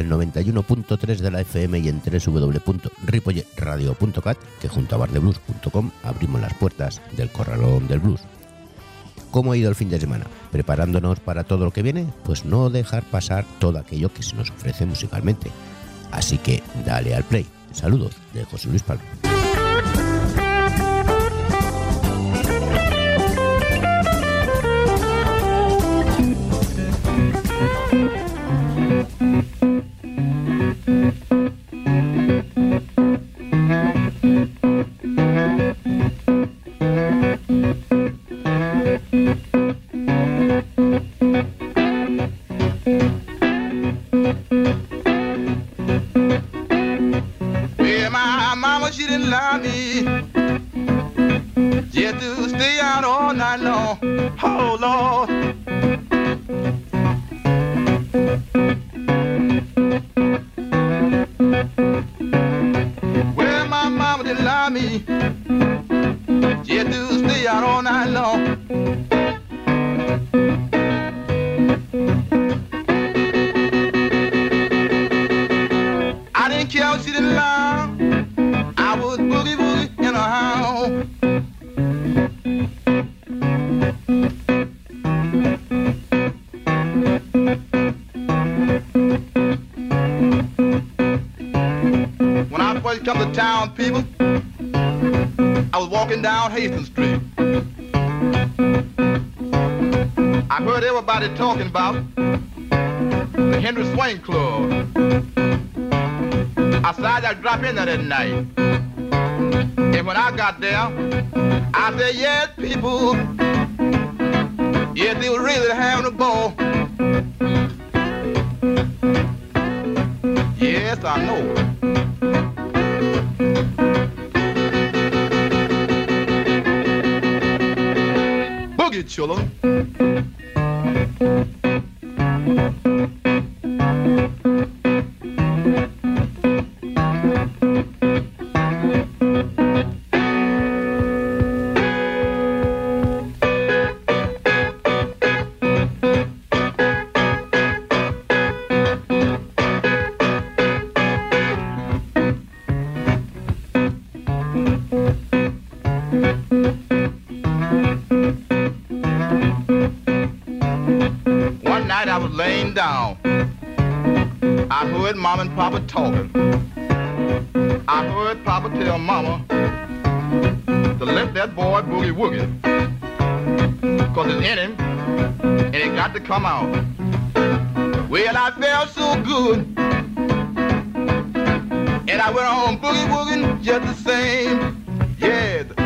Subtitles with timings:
[0.00, 7.02] el 91.3 de la FM y en www.ripolleradio.cat, que junto a bardeblues.com abrimos las puertas
[7.16, 8.22] del corralón del blues.
[9.30, 10.26] ¿Cómo ha ido el fin de semana?
[10.50, 12.06] ¿Preparándonos para todo lo que viene?
[12.24, 15.52] Pues no dejar pasar todo aquello que se nos ofrece musicalmente.
[16.10, 17.46] Así que dale al play.
[17.72, 19.04] Saludos de José Luis Palma.
[101.22, 104.72] Everybody talking about the Henry Swain Club.
[106.56, 108.46] I decided I'd drop in there that night.
[108.56, 110.76] And when I got there,
[111.74, 113.16] I said, yes, people,
[114.96, 116.54] yes, they were really having a ball.
[183.08, 184.84] boogie, just the same.
[185.18, 185.79] Yeah.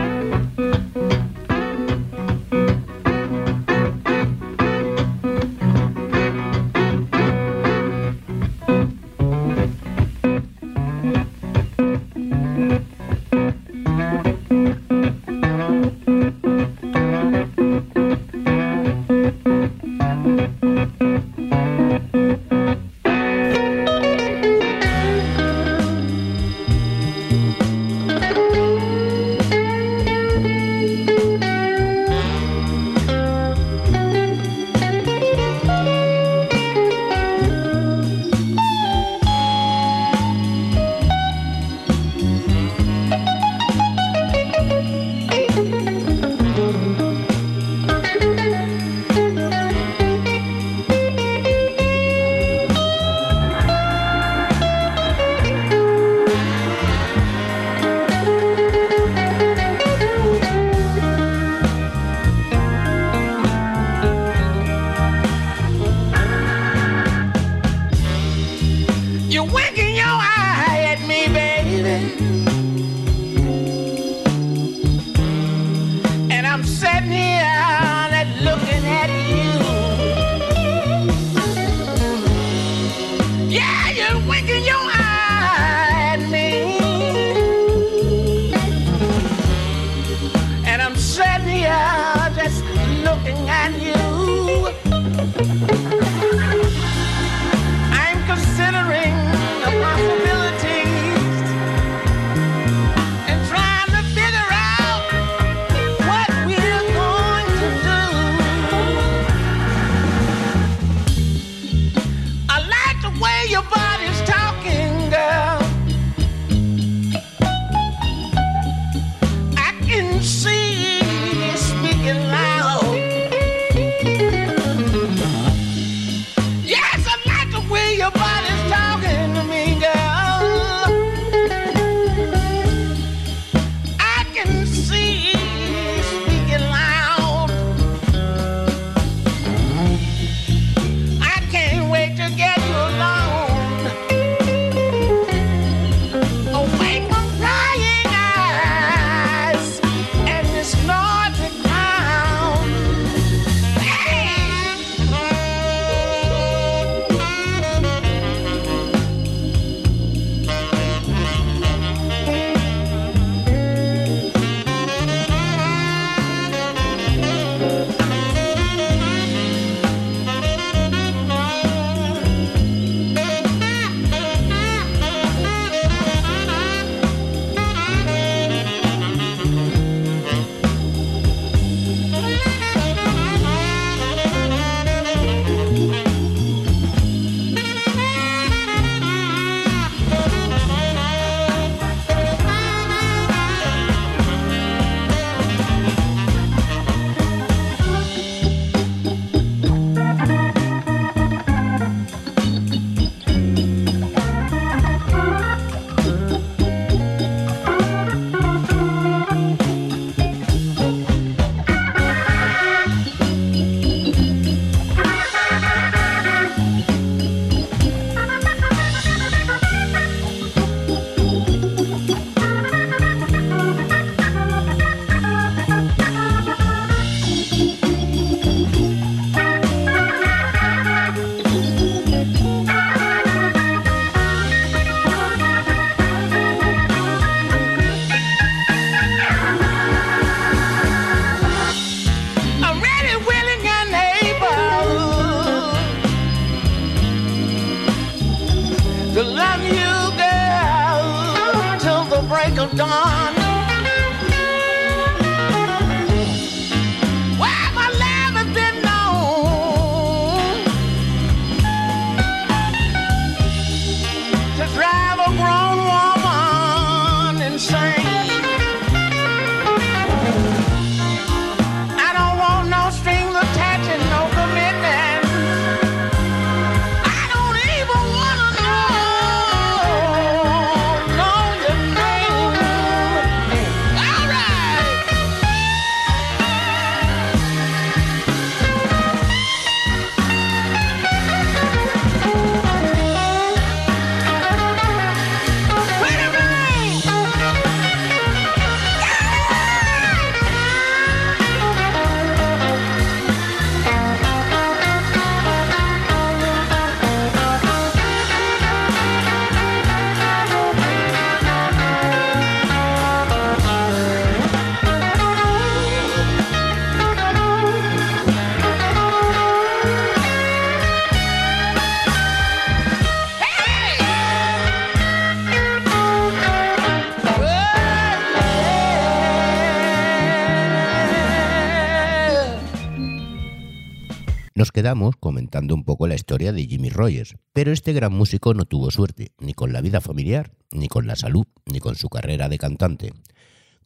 [334.74, 338.90] quedamos comentando un poco la historia de Jimmy Rogers, pero este gran músico no tuvo
[338.90, 342.58] suerte, ni con la vida familiar, ni con la salud, ni con su carrera de
[342.58, 343.12] cantante.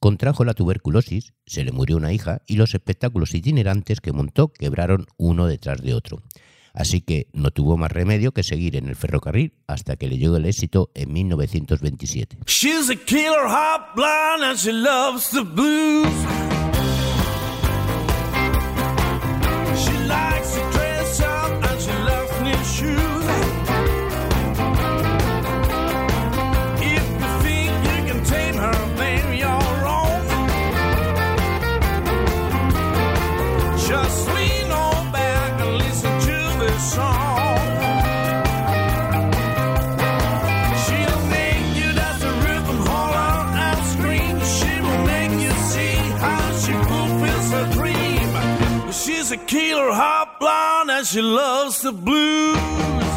[0.00, 5.06] Contrajo la tuberculosis, se le murió una hija y los espectáculos itinerantes que montó quebraron
[5.18, 6.22] uno detrás de otro.
[6.72, 10.36] Así que no tuvo más remedio que seguir en el ferrocarril hasta que le llegó
[10.36, 12.38] el éxito en 1927.
[12.46, 16.08] She's a killer, hot blind and she loves the blues.
[49.38, 53.07] tequila, hot blonde, and she loves the blues.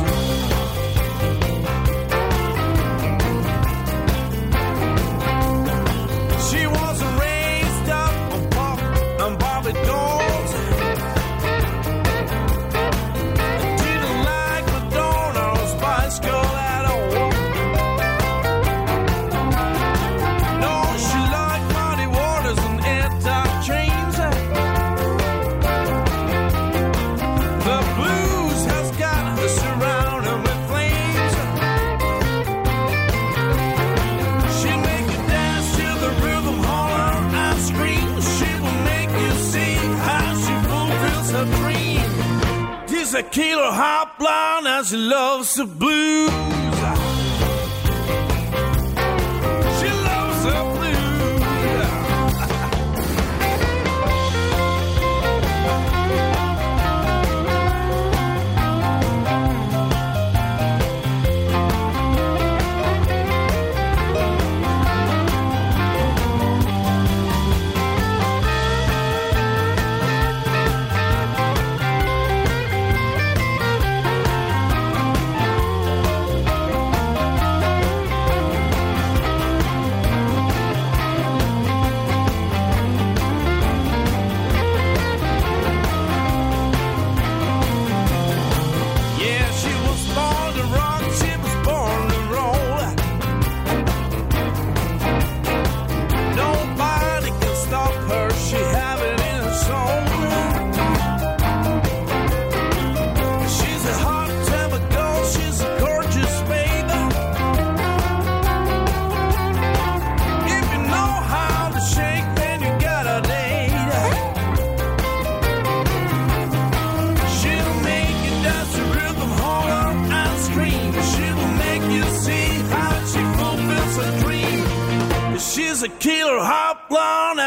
[43.21, 46.50] tequila hot blonde now she loves the blues.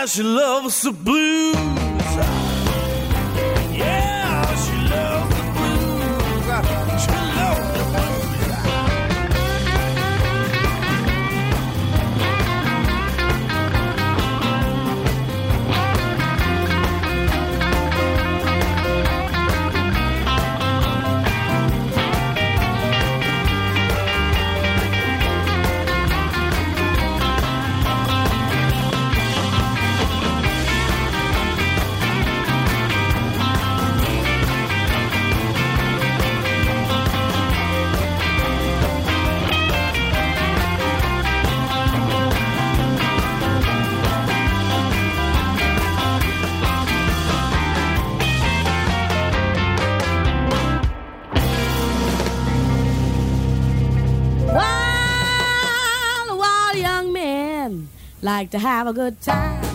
[0.07, 1.64] She love's the blue.
[58.39, 59.74] like to have a good time.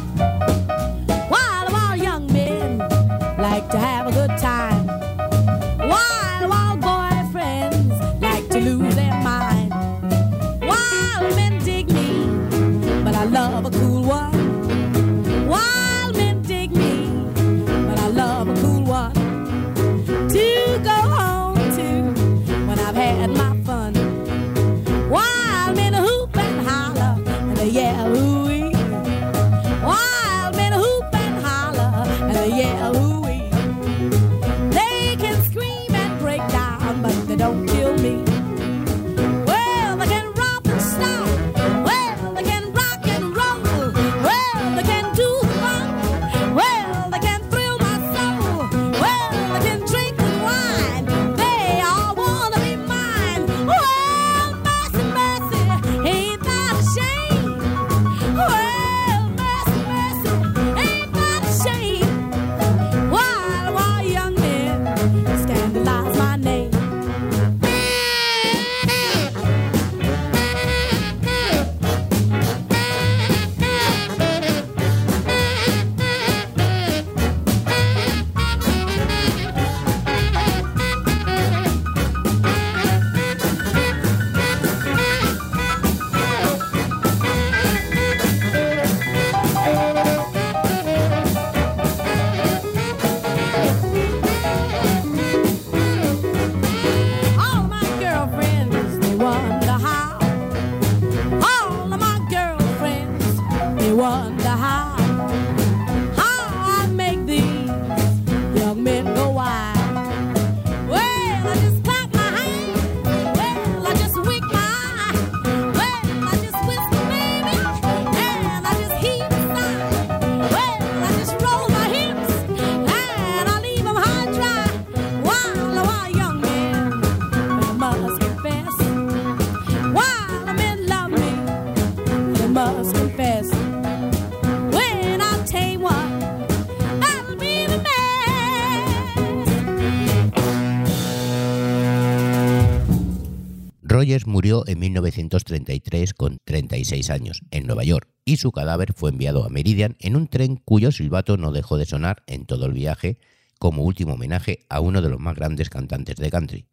[144.26, 149.50] Murió en 1933 con 36 años en Nueva York y su cadáver fue enviado a
[149.50, 153.20] Meridian en un tren cuyo silbato no dejó de sonar en todo el viaje
[153.60, 156.66] como último homenaje a uno de los más grandes cantantes de country,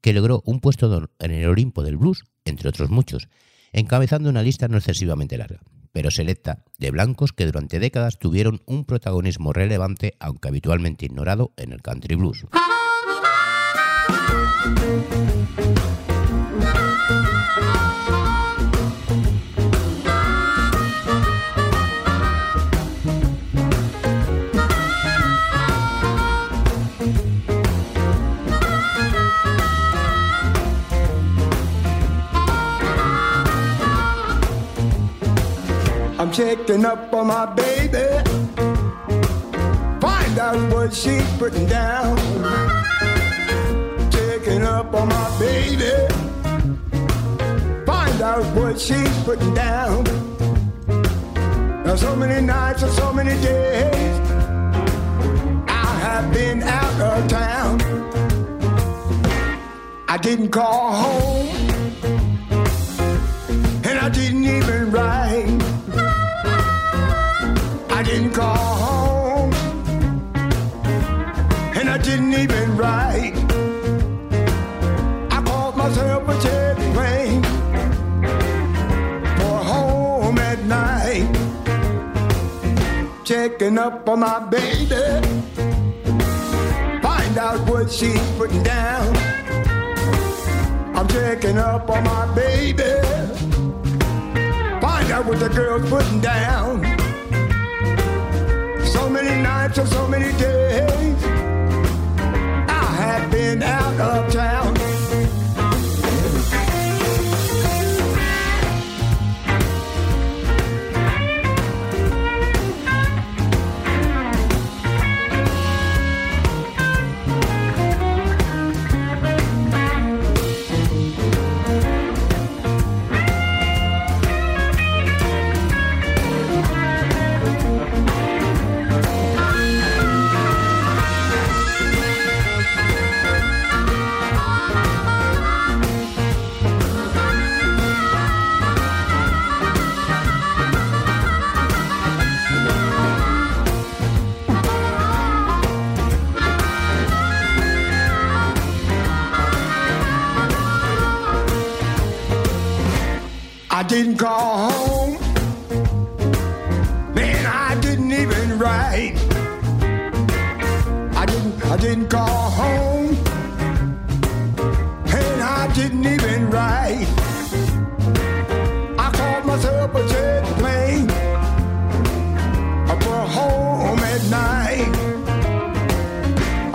[0.00, 3.28] que logró un puesto en el Olimpo del blues, entre otros muchos,
[3.72, 5.60] encabezando una lista no excesivamente larga,
[5.92, 11.72] pero selecta, de blancos que durante décadas tuvieron un protagonismo relevante, aunque habitualmente ignorado, en
[11.72, 12.44] el country blues.
[36.32, 38.08] Checking up on my baby.
[40.00, 42.16] Find out what she's putting down.
[44.10, 45.92] Checking up on my baby.
[47.84, 50.04] Find out what she's putting down.
[51.84, 54.18] Now, so many nights and so many days.
[55.68, 57.78] I have been out of town.
[60.08, 61.61] I didn't call home.
[83.62, 84.96] Checking up on my baby,
[87.00, 89.16] find out what she's putting down.
[90.96, 92.82] I'm checking up on my baby,
[94.80, 96.82] find out what the girl's putting down
[98.84, 101.24] so many nights and so many days
[102.68, 104.61] I have been out of town.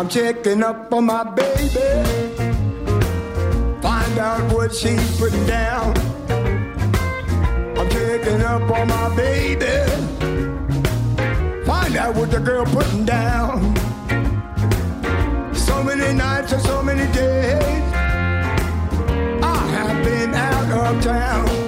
[0.07, 1.67] I'm checking up on my baby.
[3.81, 5.97] Find out what she's putting down.
[7.77, 9.65] I'm checking up on my baby.
[11.65, 13.75] Find out what the girl putting down.
[15.53, 17.83] So many nights and so many days.
[19.43, 21.66] I have been out of town.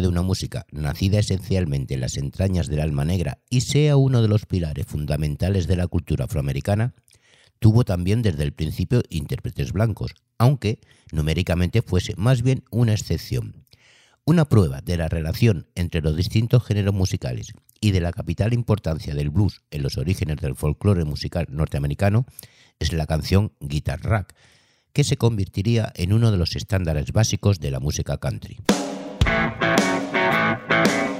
[0.00, 4.28] de una música nacida esencialmente en las entrañas del alma negra y sea uno de
[4.28, 6.94] los pilares fundamentales de la cultura afroamericana,
[7.58, 10.80] tuvo también desde el principio intérpretes blancos, aunque
[11.12, 13.64] numéricamente fuese más bien una excepción.
[14.24, 19.14] Una prueba de la relación entre los distintos géneros musicales y de la capital importancia
[19.14, 22.26] del blues en los orígenes del folclore musical norteamericano
[22.78, 24.34] es la canción Guitar Rack,
[24.92, 28.58] que se convertiría en uno de los estándares básicos de la música country.
[29.26, 31.15] Música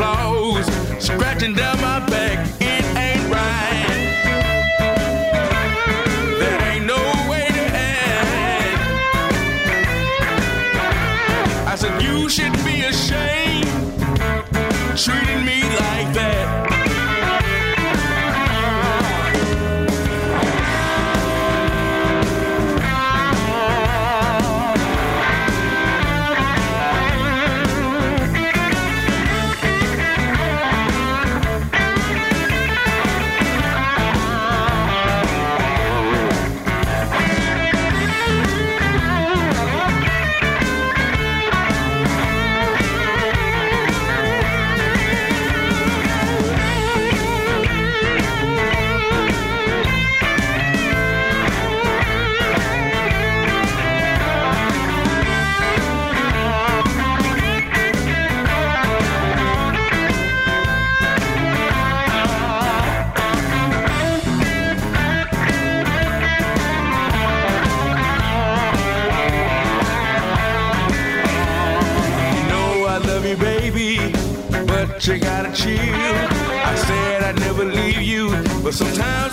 [0.00, 0.66] applause,
[0.98, 1.99] scratching down my
[78.70, 79.29] but sometimes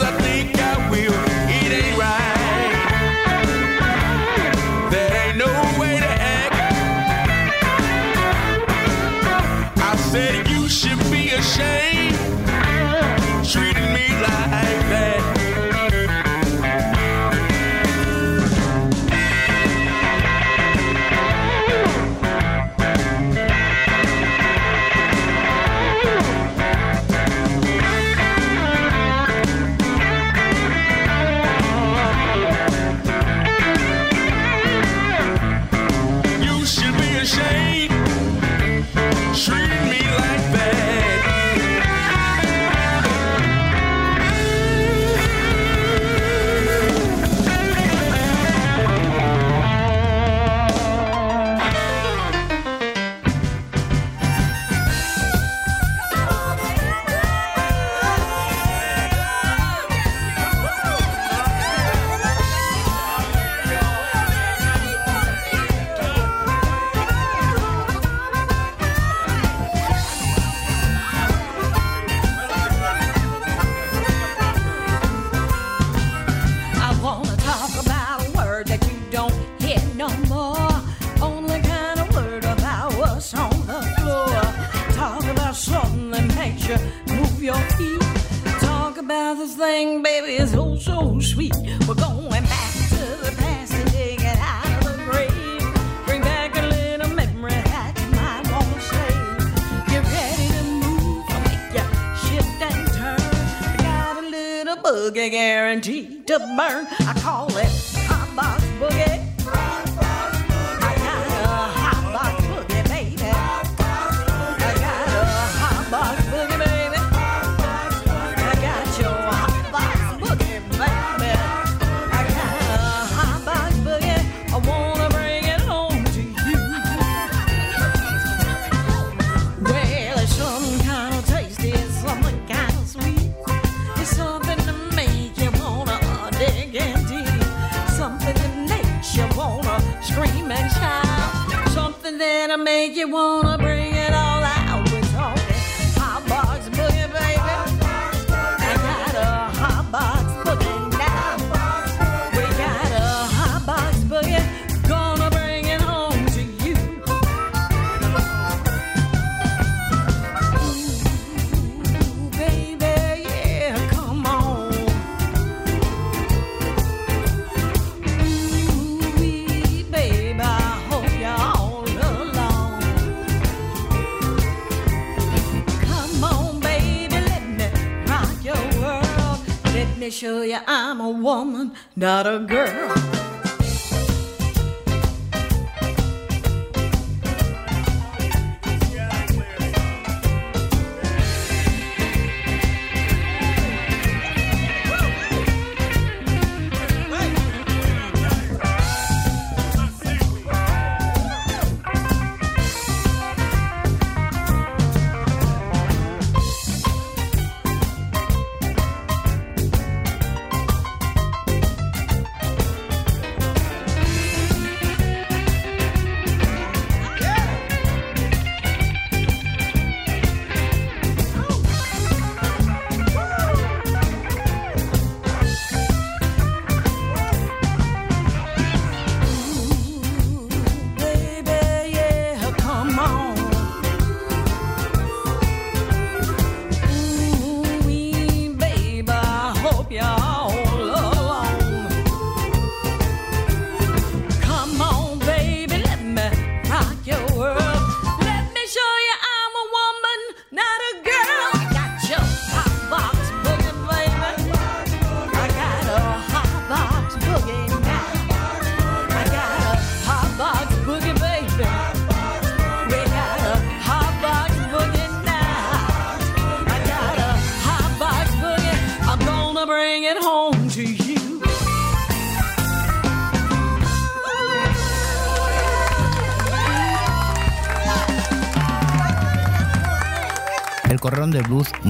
[181.97, 182.56] not a girl.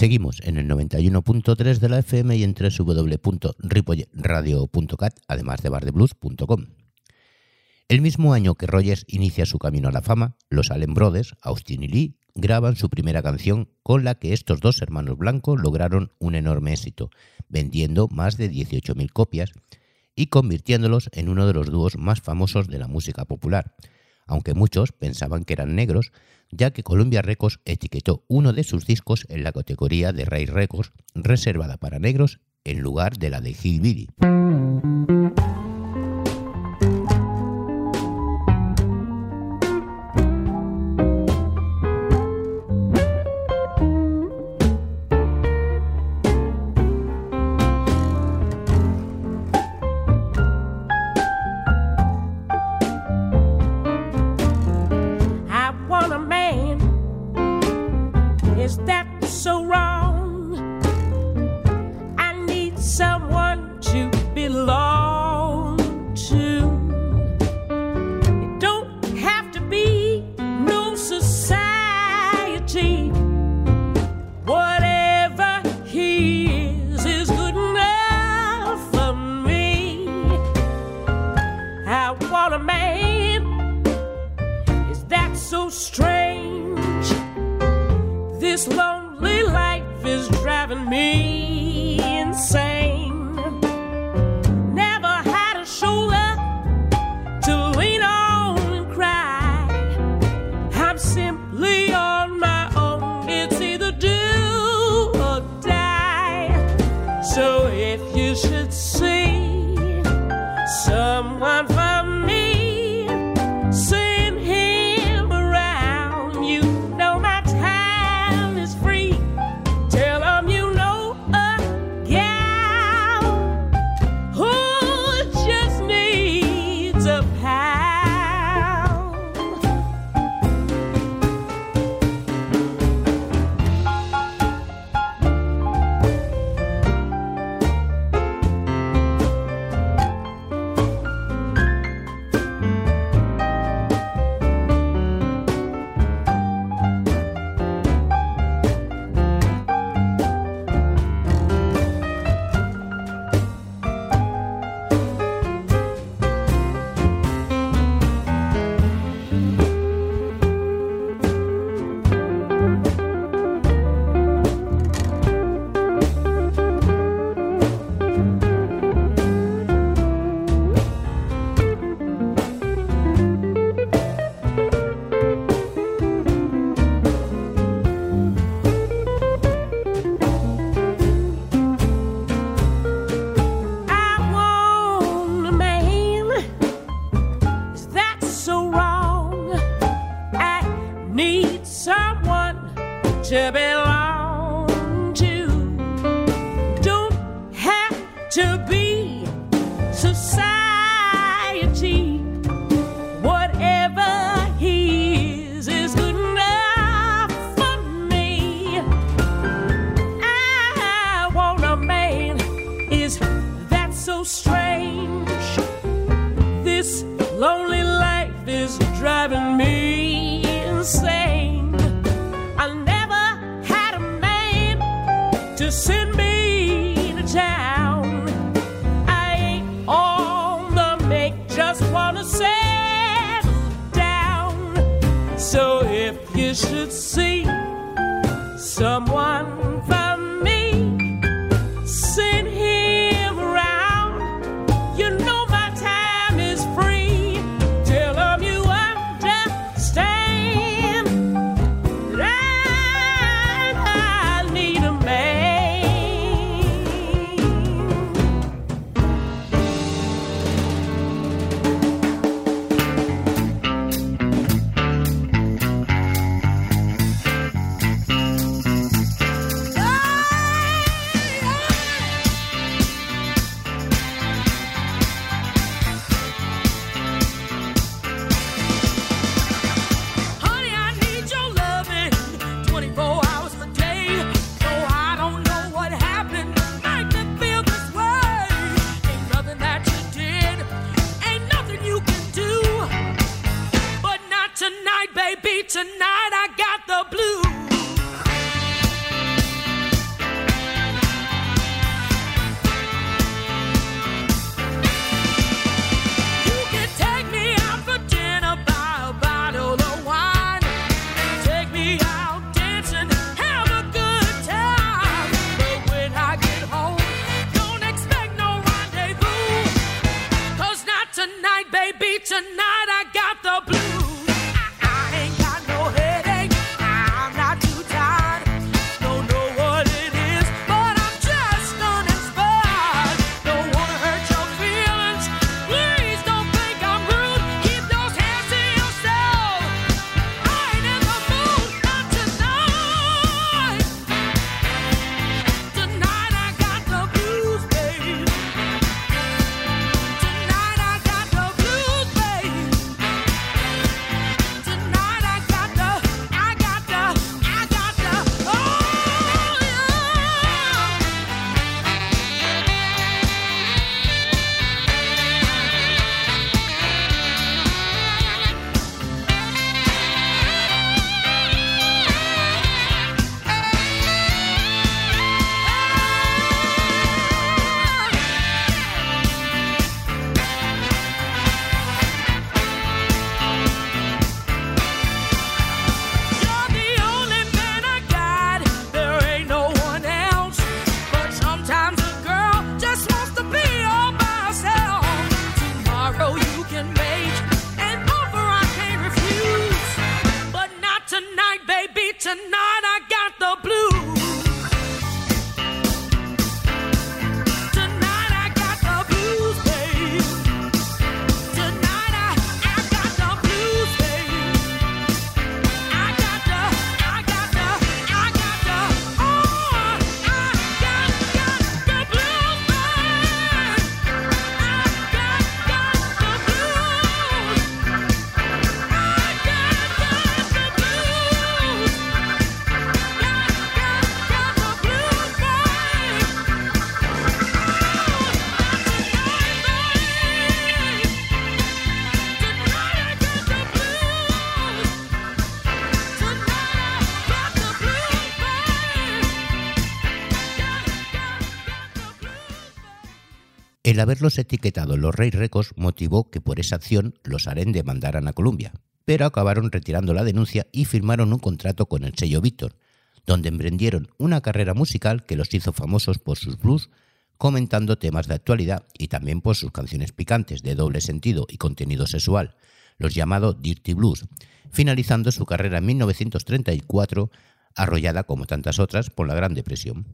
[0.00, 6.64] Seguimos en el 91.3 de la FM y en www.ripoyradio.cat, además de bardeblues.com.
[7.86, 11.82] El mismo año que Rogers inicia su camino a la fama, los Allen Brothers, Austin
[11.82, 16.34] y Lee, graban su primera canción con la que estos dos hermanos blancos lograron un
[16.34, 17.10] enorme éxito,
[17.50, 19.52] vendiendo más de 18.000 copias
[20.16, 23.74] y convirtiéndolos en uno de los dúos más famosos de la música popular,
[24.26, 26.10] aunque muchos pensaban que eran negros,
[26.50, 30.92] ya que Columbia Records etiquetó uno de sus discos en la categoría de Ray Records,
[31.14, 34.08] reservada para negros, en lugar de la de Hillbilly.
[236.50, 237.44] You should see
[238.58, 239.79] someone
[453.90, 458.32] El haberlos etiquetado los Rey Recos motivó que por esa acción los Aren demandaran a
[458.32, 458.72] Colombia,
[459.04, 462.76] pero acabaron retirando la denuncia y firmaron un contrato con el sello Víctor,
[463.26, 466.88] donde emprendieron una carrera musical que los hizo famosos por sus blues,
[467.36, 472.06] comentando temas de actualidad y también por sus canciones picantes de doble sentido y contenido
[472.06, 472.54] sexual,
[472.96, 474.24] los llamados Dirty Blues,
[474.70, 477.28] finalizando su carrera en 1934,
[477.74, 480.06] arrollada como tantas otras por la Gran Depresión.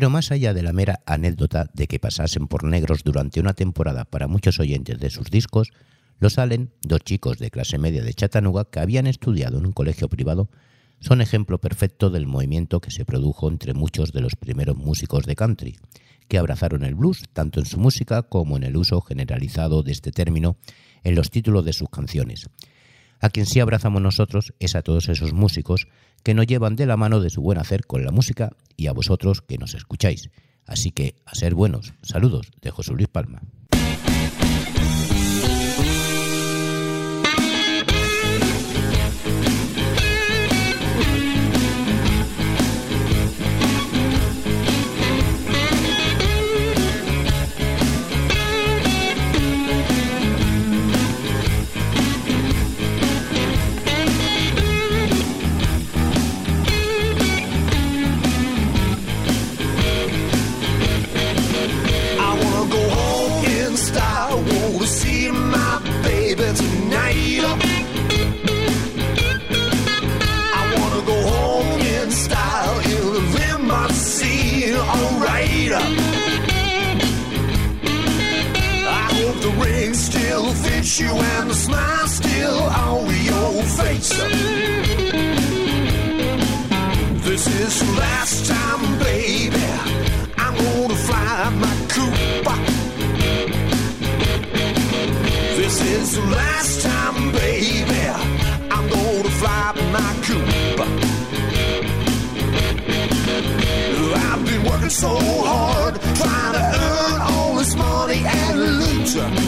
[0.00, 4.06] Pero más allá de la mera anécdota de que pasasen por negros durante una temporada
[4.06, 5.72] para muchos oyentes de sus discos,
[6.18, 10.08] los salen dos chicos de clase media de Chattanooga que habían estudiado en un colegio
[10.08, 10.48] privado
[11.00, 15.36] son ejemplo perfecto del movimiento que se produjo entre muchos de los primeros músicos de
[15.36, 15.76] country,
[16.28, 20.12] que abrazaron el blues tanto en su música como en el uso generalizado de este
[20.12, 20.56] término
[21.04, 22.48] en los títulos de sus canciones.
[23.20, 25.88] A quien sí abrazamos nosotros es a todos esos músicos
[26.22, 28.92] que nos llevan de la mano de su buen hacer con la música y a
[28.92, 30.30] vosotros que nos escucháis.
[30.66, 31.94] Así que a ser buenos.
[32.02, 33.42] Saludos de José Luis Palma.
[79.50, 84.10] The ring still fits you and the smile still on your face.
[87.24, 89.66] This is the last time, baby.
[90.36, 92.58] I'm gonna fly my Cooper.
[95.56, 98.08] This is the last time, baby.
[98.70, 100.90] I'm gonna fly my Cooper.
[104.12, 108.22] I've been working so hard trying to earn all this money
[109.16, 109.38] and.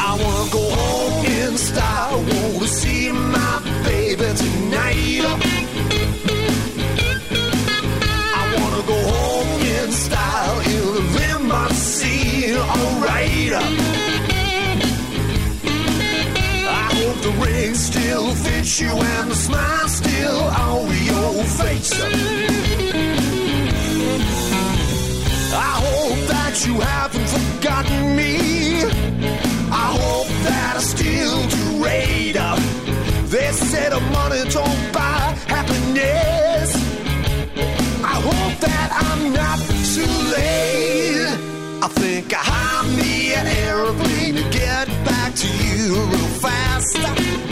[0.00, 2.18] I wanna go home in style.
[2.18, 5.22] Wanna see my baby tonight.
[8.34, 12.56] I wanna go home in style in a limousine.
[12.56, 13.52] Alright.
[16.68, 22.51] I hope the ring still fits you and the smile still on your face.
[26.66, 28.82] You haven't forgotten me.
[29.70, 32.56] I hope that I still do radar.
[33.26, 36.74] They said money don't buy happiness.
[38.04, 39.58] I hope that I'm not
[39.94, 41.26] too late.
[41.82, 47.51] I think I hire me an airplane to get back to you real fast.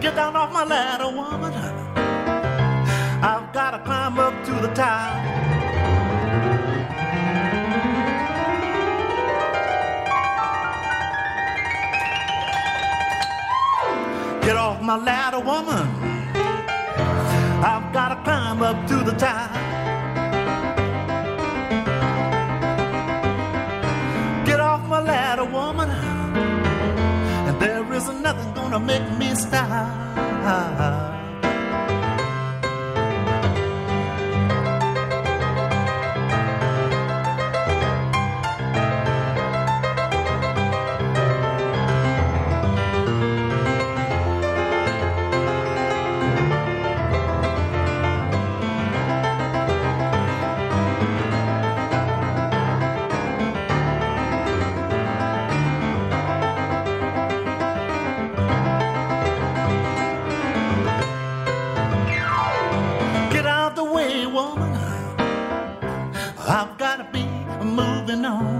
[0.00, 1.52] get down off my ladder, woman.
[3.22, 5.24] I've got to climb up to the top.
[14.42, 15.86] Get off my ladder, woman.
[17.62, 19.50] I've got to climb up to the top.
[24.46, 25.90] Get off my ladder, woman.
[25.90, 29.29] And there is nothing gonna make me
[68.00, 68.59] moving on.